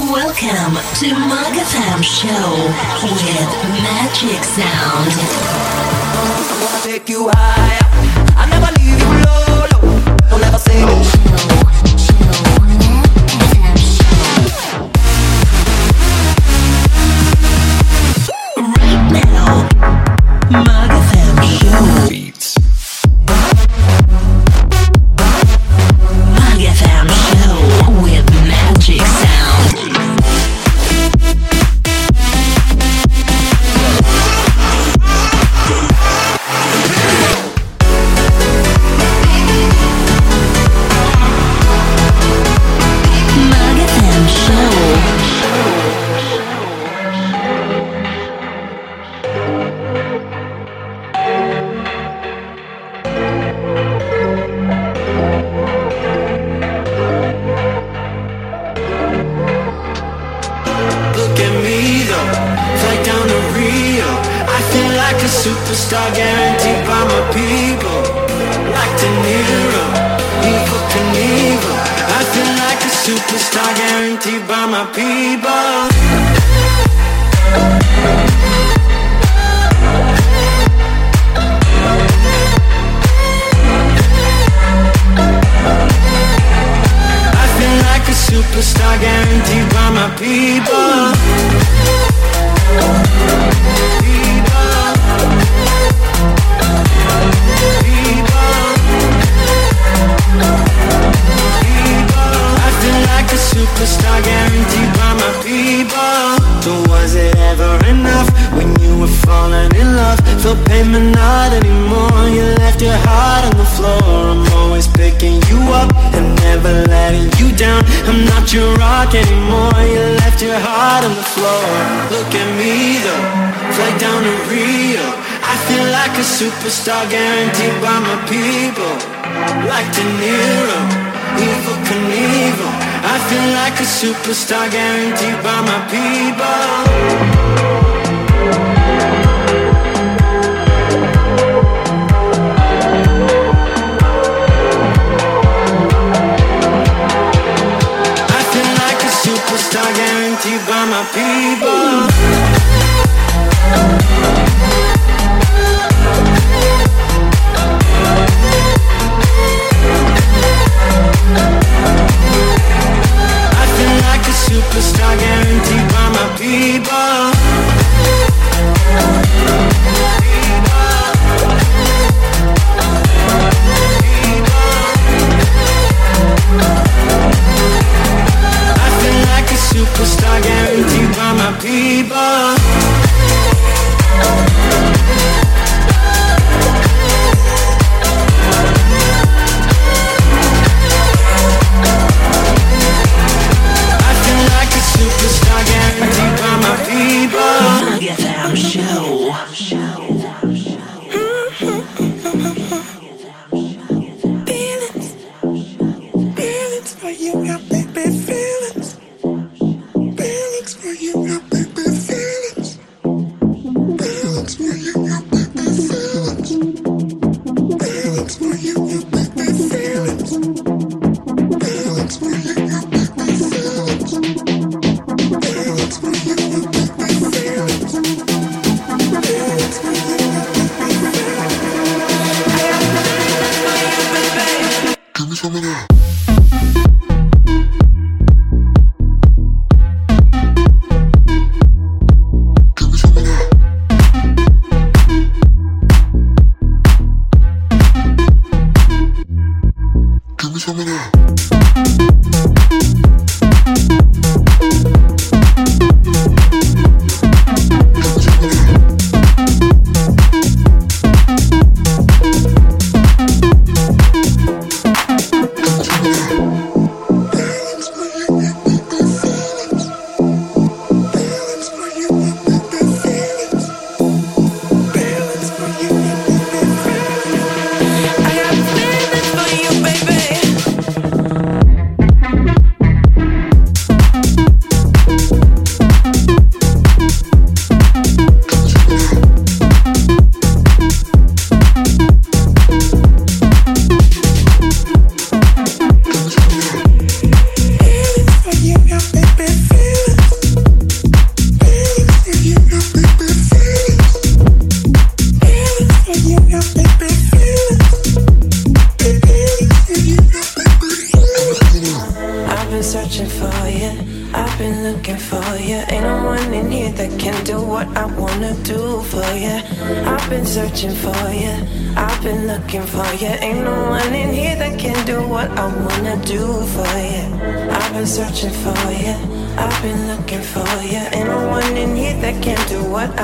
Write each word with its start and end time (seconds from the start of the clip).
Welcome 0.00 0.76
to 1.00 1.08
MAG 1.28 1.56
Show 2.02 2.48
with 3.02 3.52
Magic 3.84 4.42
Sound. 4.42 5.12
take 6.82 7.08
you 7.10 7.28
higher. 7.30 7.84
I 8.38 8.48
never 8.48 8.72
leave 8.80 8.98
you 8.98 9.10
low, 9.20 9.66
low. 9.72 9.84
Don't 10.30 10.44
ever 10.44 10.58
say 10.58 10.82
Right 10.82 11.65
pain 110.66 110.92
but 110.92 111.02
not 111.16 111.50
anymore. 111.50 112.22
You 112.30 112.44
left 112.62 112.80
your 112.80 112.94
heart 113.08 113.42
on 113.48 113.54
the 113.58 113.68
floor. 113.74 114.30
I'm 114.30 114.46
always 114.60 114.86
picking 114.86 115.42
you 115.50 115.58
up 115.74 115.90
and 116.14 116.26
never 116.46 116.86
letting 116.86 117.26
you 117.40 117.50
down. 117.56 117.82
I'm 118.06 118.22
not 118.30 118.52
your 118.52 118.70
rock 118.76 119.14
anymore. 119.14 119.74
You 119.82 120.02
left 120.22 120.42
your 120.42 120.58
heart 120.58 121.02
on 121.02 121.14
the 121.16 121.26
floor. 121.34 121.66
Look 122.14 122.30
at 122.30 122.48
me 122.60 123.02
though, 123.02 123.26
flight 123.74 123.98
down 123.98 124.22
to 124.22 124.34
Rio. 124.46 125.06
I 125.42 125.54
feel 125.66 125.86
like 125.98 126.14
a 126.14 126.26
superstar 126.38 127.02
guaranteed 127.10 127.76
by 127.82 127.98
my 127.98 128.18
people. 128.30 128.94
Like 129.66 129.88
De 129.96 130.04
Niro, 130.22 130.80
Evel 131.42 131.76
Knievel. 131.86 132.72
I 133.02 133.16
feel 133.28 133.48
like 133.60 133.76
a 133.82 133.88
superstar 134.00 134.70
guaranteed 134.70 135.38
by 135.42 135.58
my 135.70 135.80
people. 135.90 137.65
By 150.66 150.84
my 150.84 151.04
people. 151.14 152.08
I 163.52 163.66
feel 163.76 163.94
like 164.06 164.24
a 164.26 164.34
superstar 164.46 165.12
guaranteed 165.20 165.86
by 165.92 166.06
my 166.16 166.26
people. 166.36 167.36
Superstar 179.76 180.42
guaranteed 180.42 181.10
by 181.18 181.32
my 181.34 181.52
people. 181.60 182.16
I 193.98 194.12
feel 194.24 194.42
like 194.56 194.72
a 194.72 194.82
superstar 194.94 195.60
guaranteed 195.70 196.34
by 196.40 196.54
my 196.64 196.74
people. 196.88 197.54
MAG 197.84 198.04
FM 198.16 198.56
Show. 198.56 199.55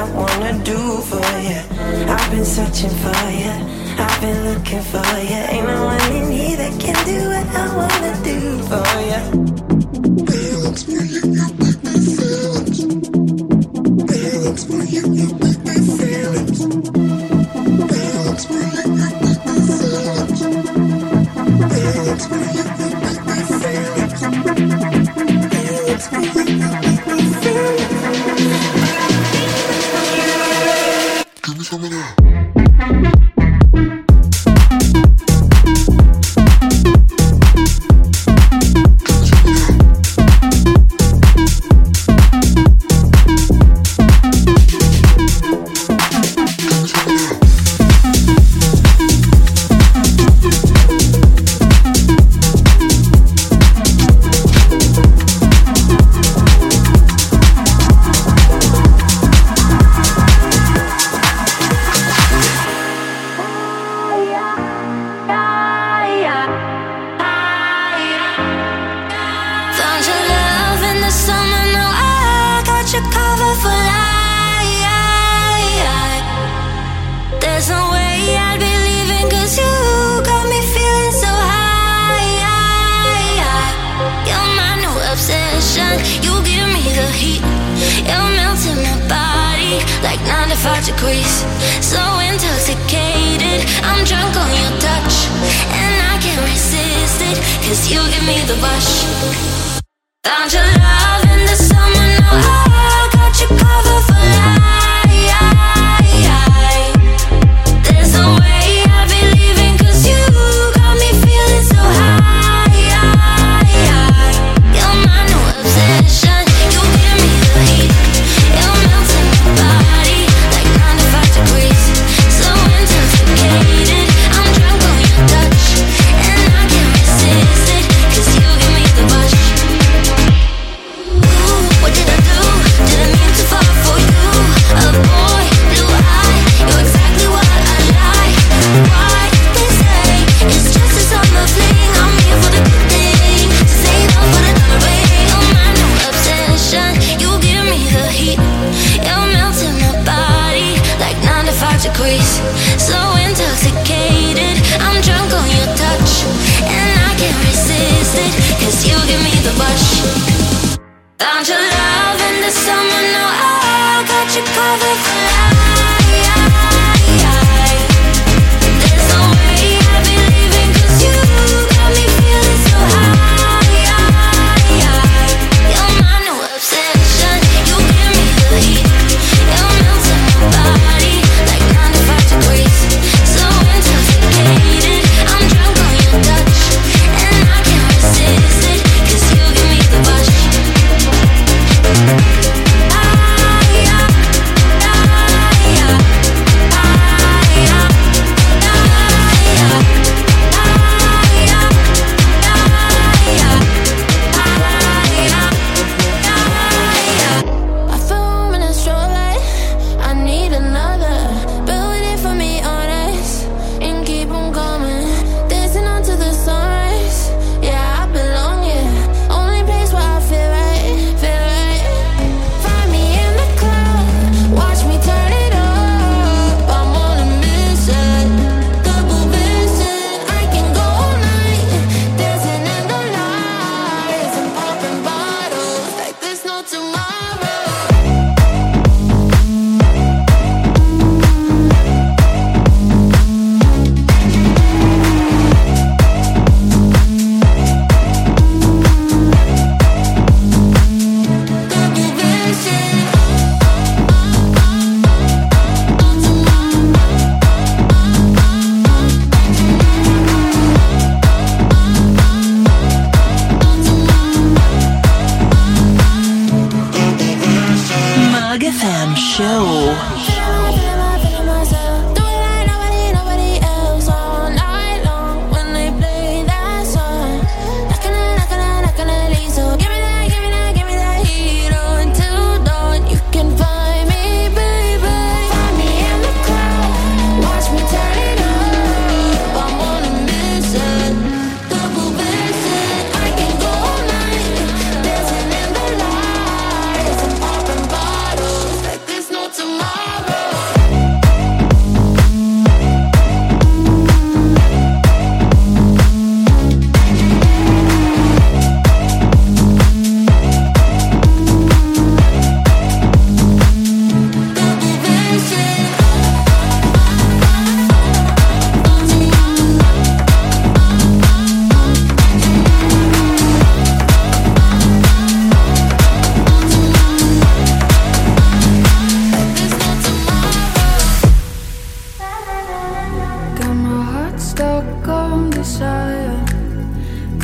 I 0.02 0.10
wanna 0.16 0.52
do 0.64 0.98
for 1.02 1.22
you. 1.46 1.62
I've 2.10 2.30
been 2.32 2.44
searching 2.44 2.90
for 2.90 3.30
you. 3.30 3.54
I've 4.02 4.20
been 4.20 4.44
looking 4.48 4.82
for 4.82 4.98
you. 5.30 5.42
Ain't 5.54 5.64
no 5.64 5.84
one 5.84 6.12
in 6.12 6.32
here 6.32 6.56
that 6.56 6.80
can 6.80 6.96
do 7.06 7.28
what 7.30 7.46
I 7.54 7.66
wanna 7.78 8.12
do 8.24 8.58
for 8.66 8.82
you. 9.10 9.20
Feelings 10.26 10.82
when 10.88 11.06
you 11.06 11.20
got 11.38 11.52
me, 11.56 11.70
feelings. 12.18 12.78
Feelings 14.10 14.62
when 14.66 14.86
you 14.88 15.02
got 15.28 15.40
me. 15.40 15.51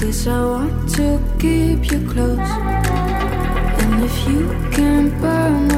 Cause 0.08 0.26
I 0.26 0.40
want 0.42 0.88
to 0.96 1.20
keep 1.38 1.92
you 1.92 2.00
close. 2.08 2.50
And 3.82 4.04
if 4.04 4.16
you 4.26 4.48
can 4.72 5.10
burn 5.20 5.77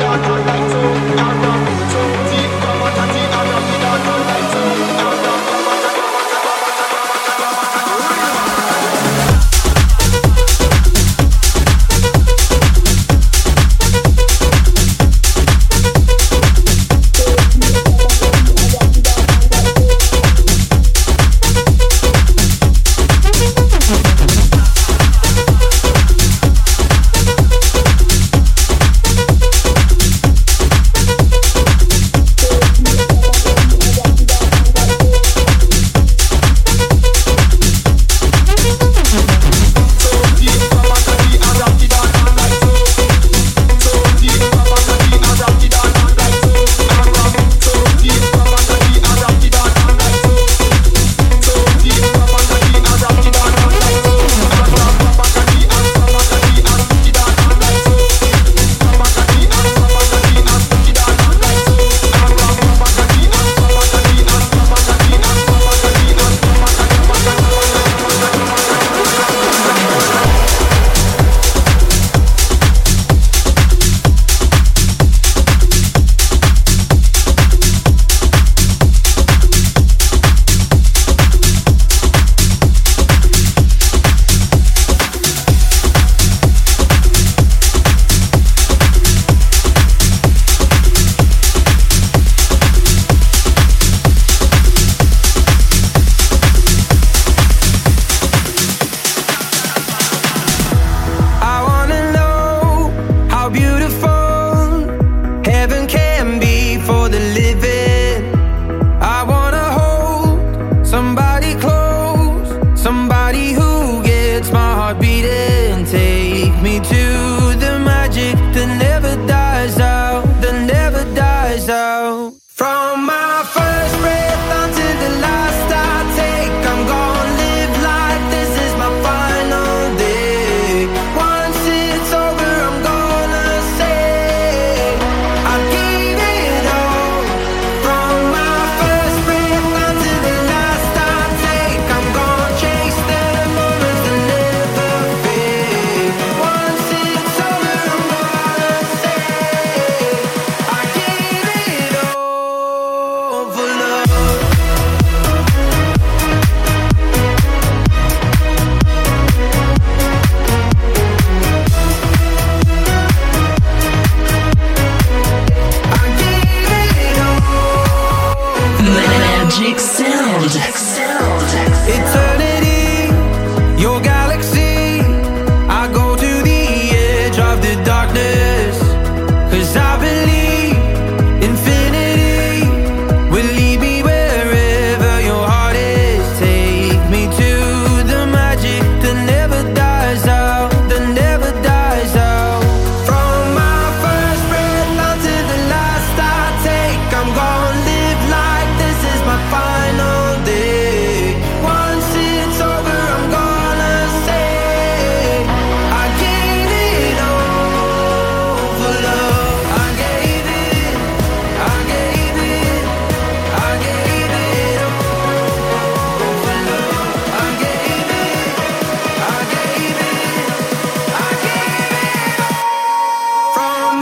I 0.00 0.47
heart 114.88 115.00
beating. 115.02 115.47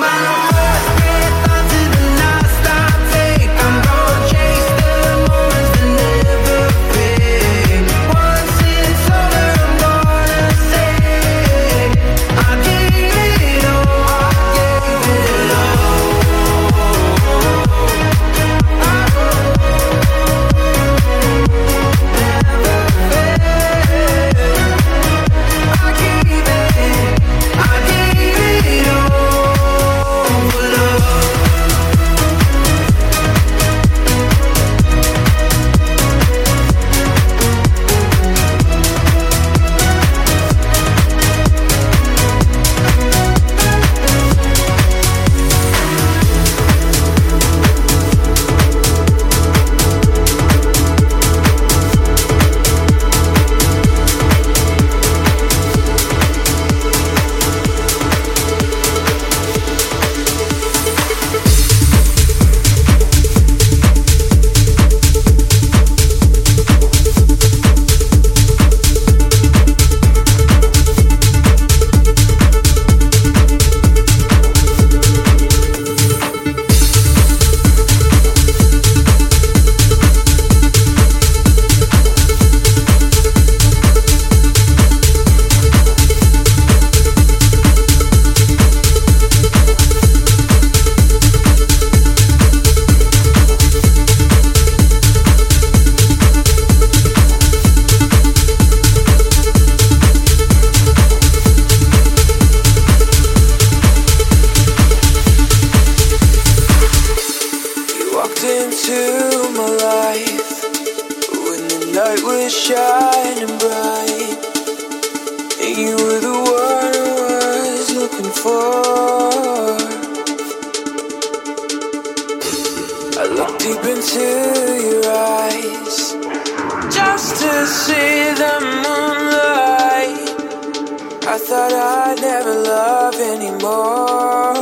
My 0.06 0.35
light 111.96 112.22
was 112.24 112.52
shining 112.52 113.52
bright. 113.58 114.38
And 115.64 115.76
you 115.82 115.94
were 115.96 116.20
the 116.28 116.36
one 116.60 116.94
I 116.94 117.50
was 117.72 117.88
looking 118.00 118.32
for. 118.42 118.64
I 123.20 123.24
looked 123.38 123.60
deep 123.64 123.84
into 123.94 124.28
your 124.88 125.04
eyes 125.08 125.96
just 126.94 127.30
to 127.42 127.52
see 127.66 128.14
the 128.42 128.54
moonlight. 128.84 130.26
I 131.34 131.38
thought 131.48 131.72
I'd 131.72 132.20
never 132.20 132.54
love 132.74 133.14
anymore. 133.32 134.55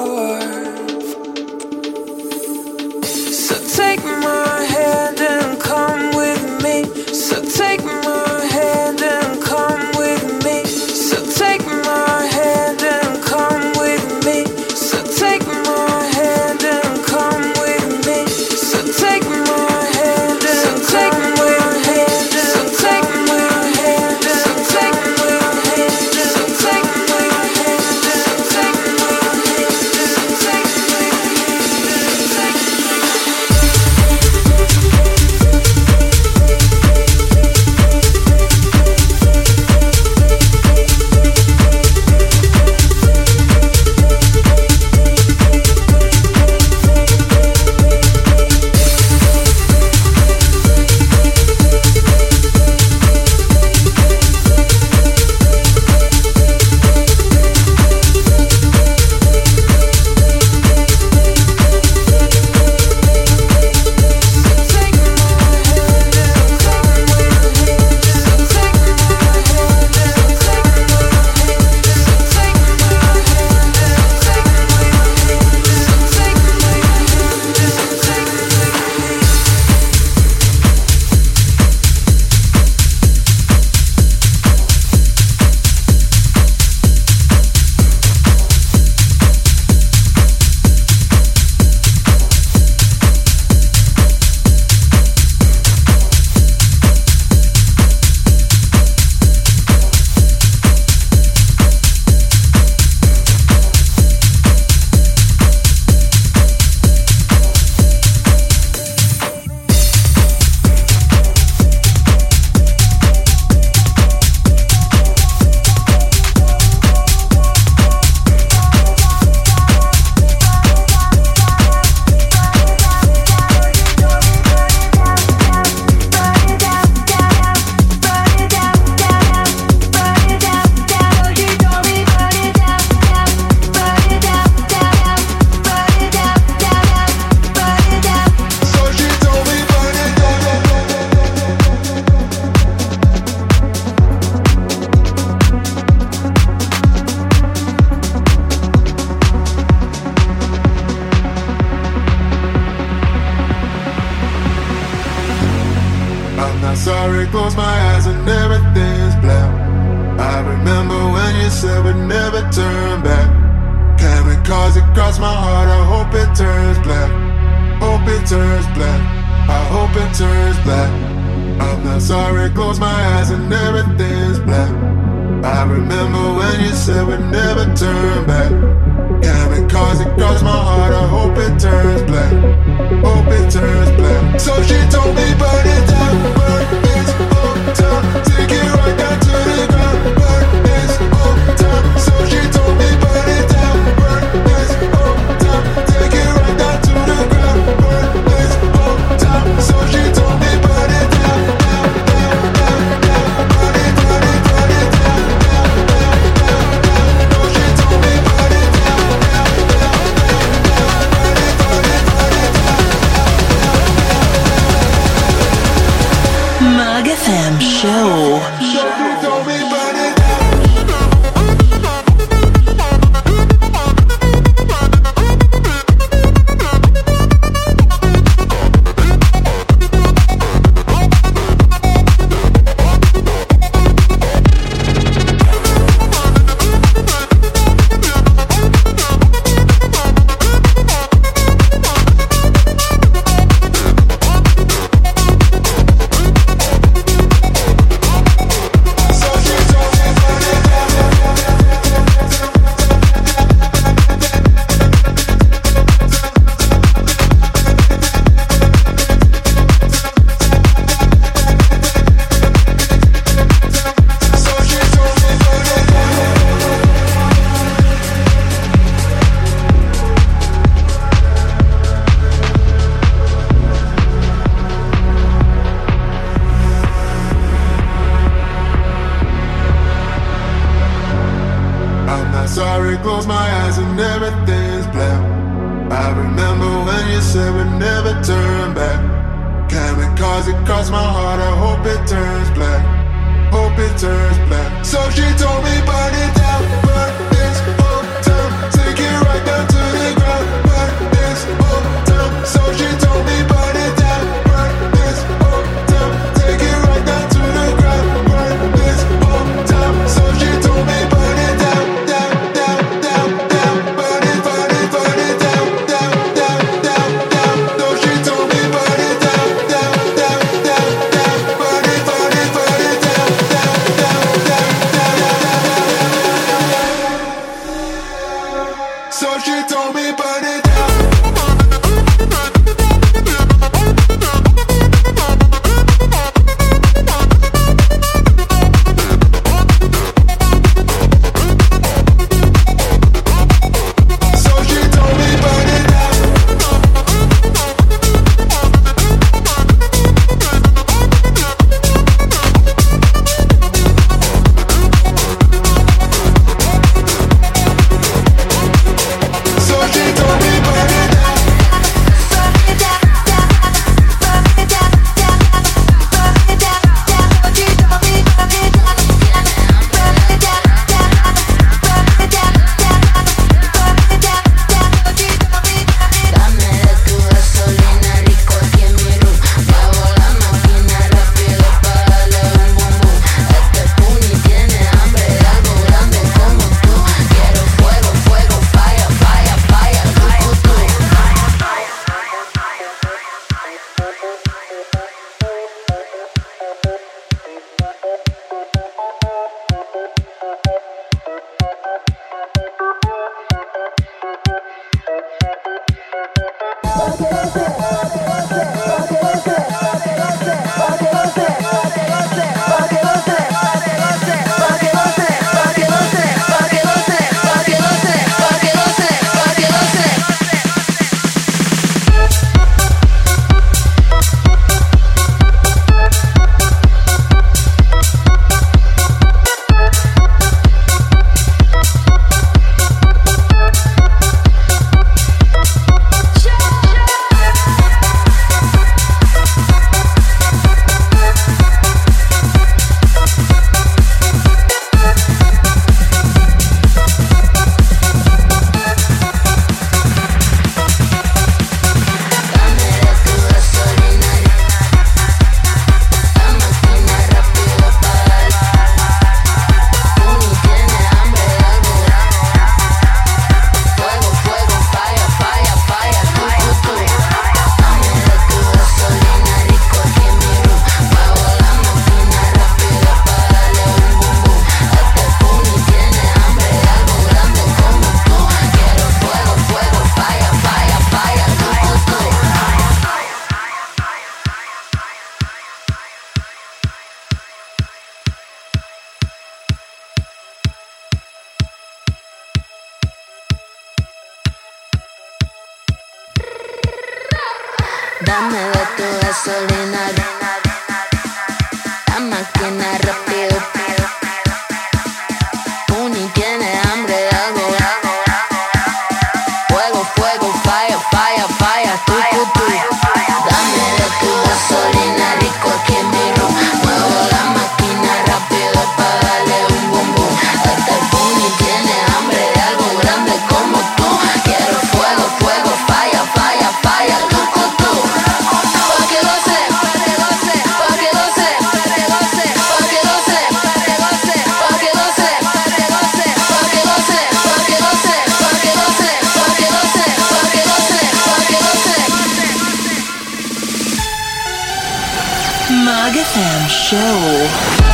Show. 546.85 547.93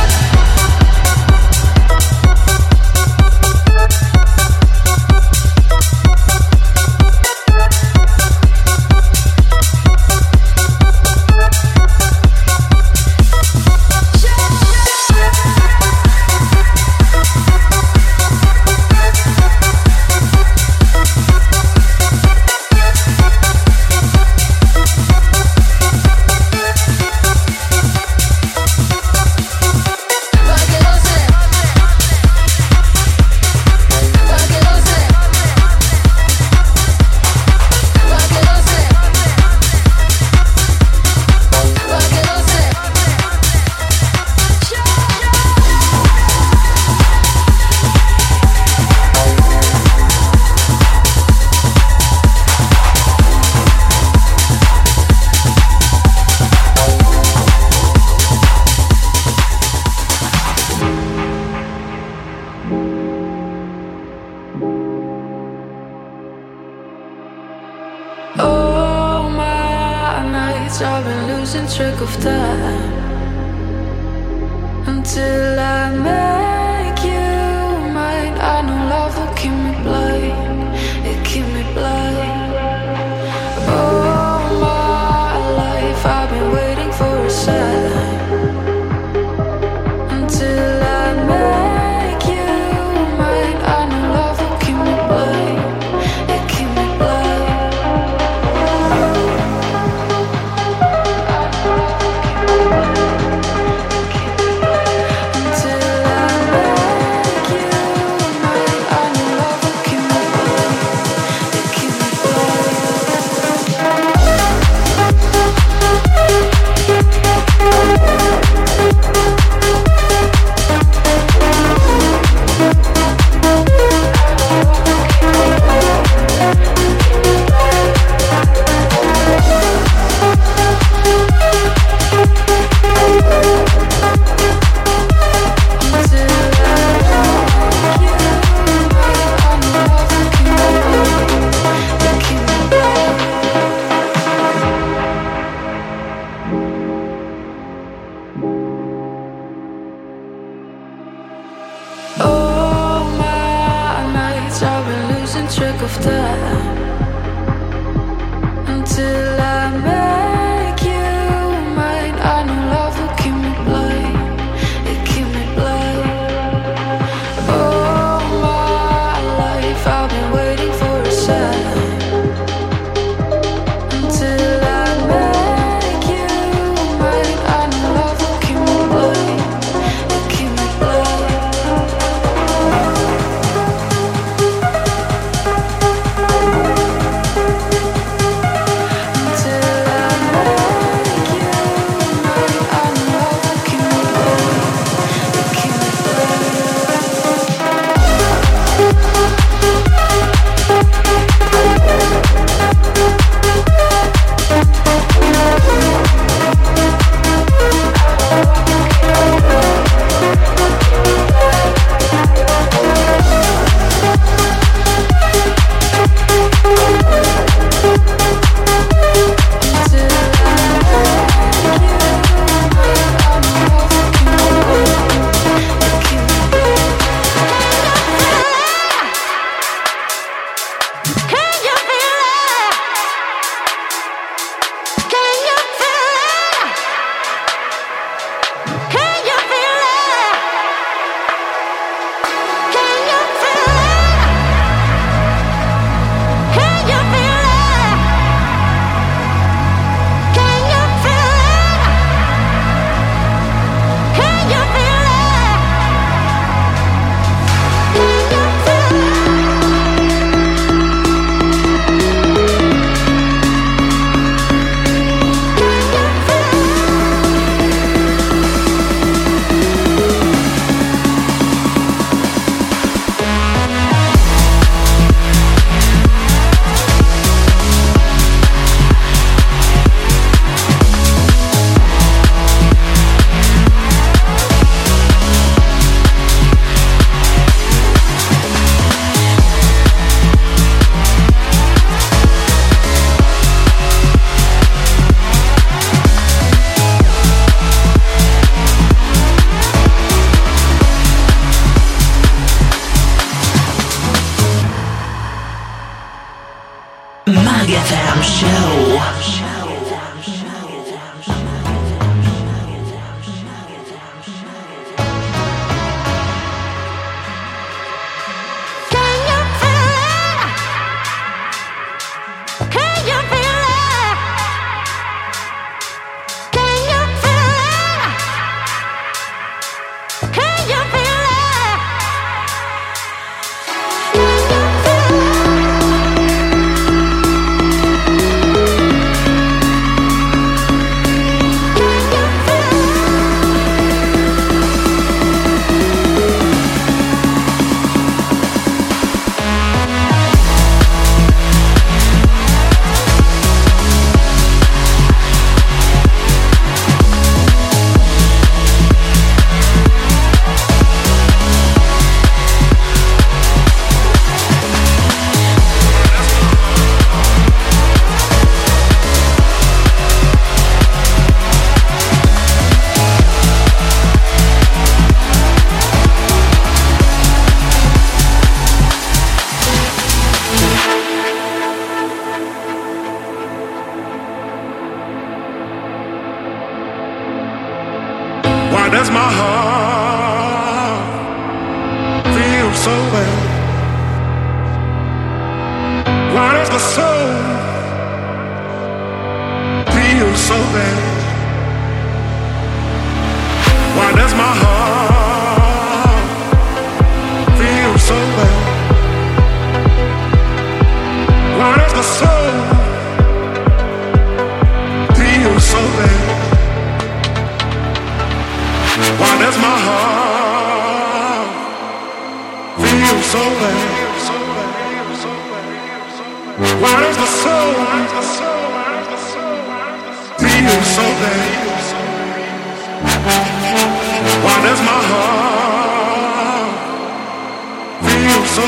Where's 438.41 438.55
so 438.55 438.65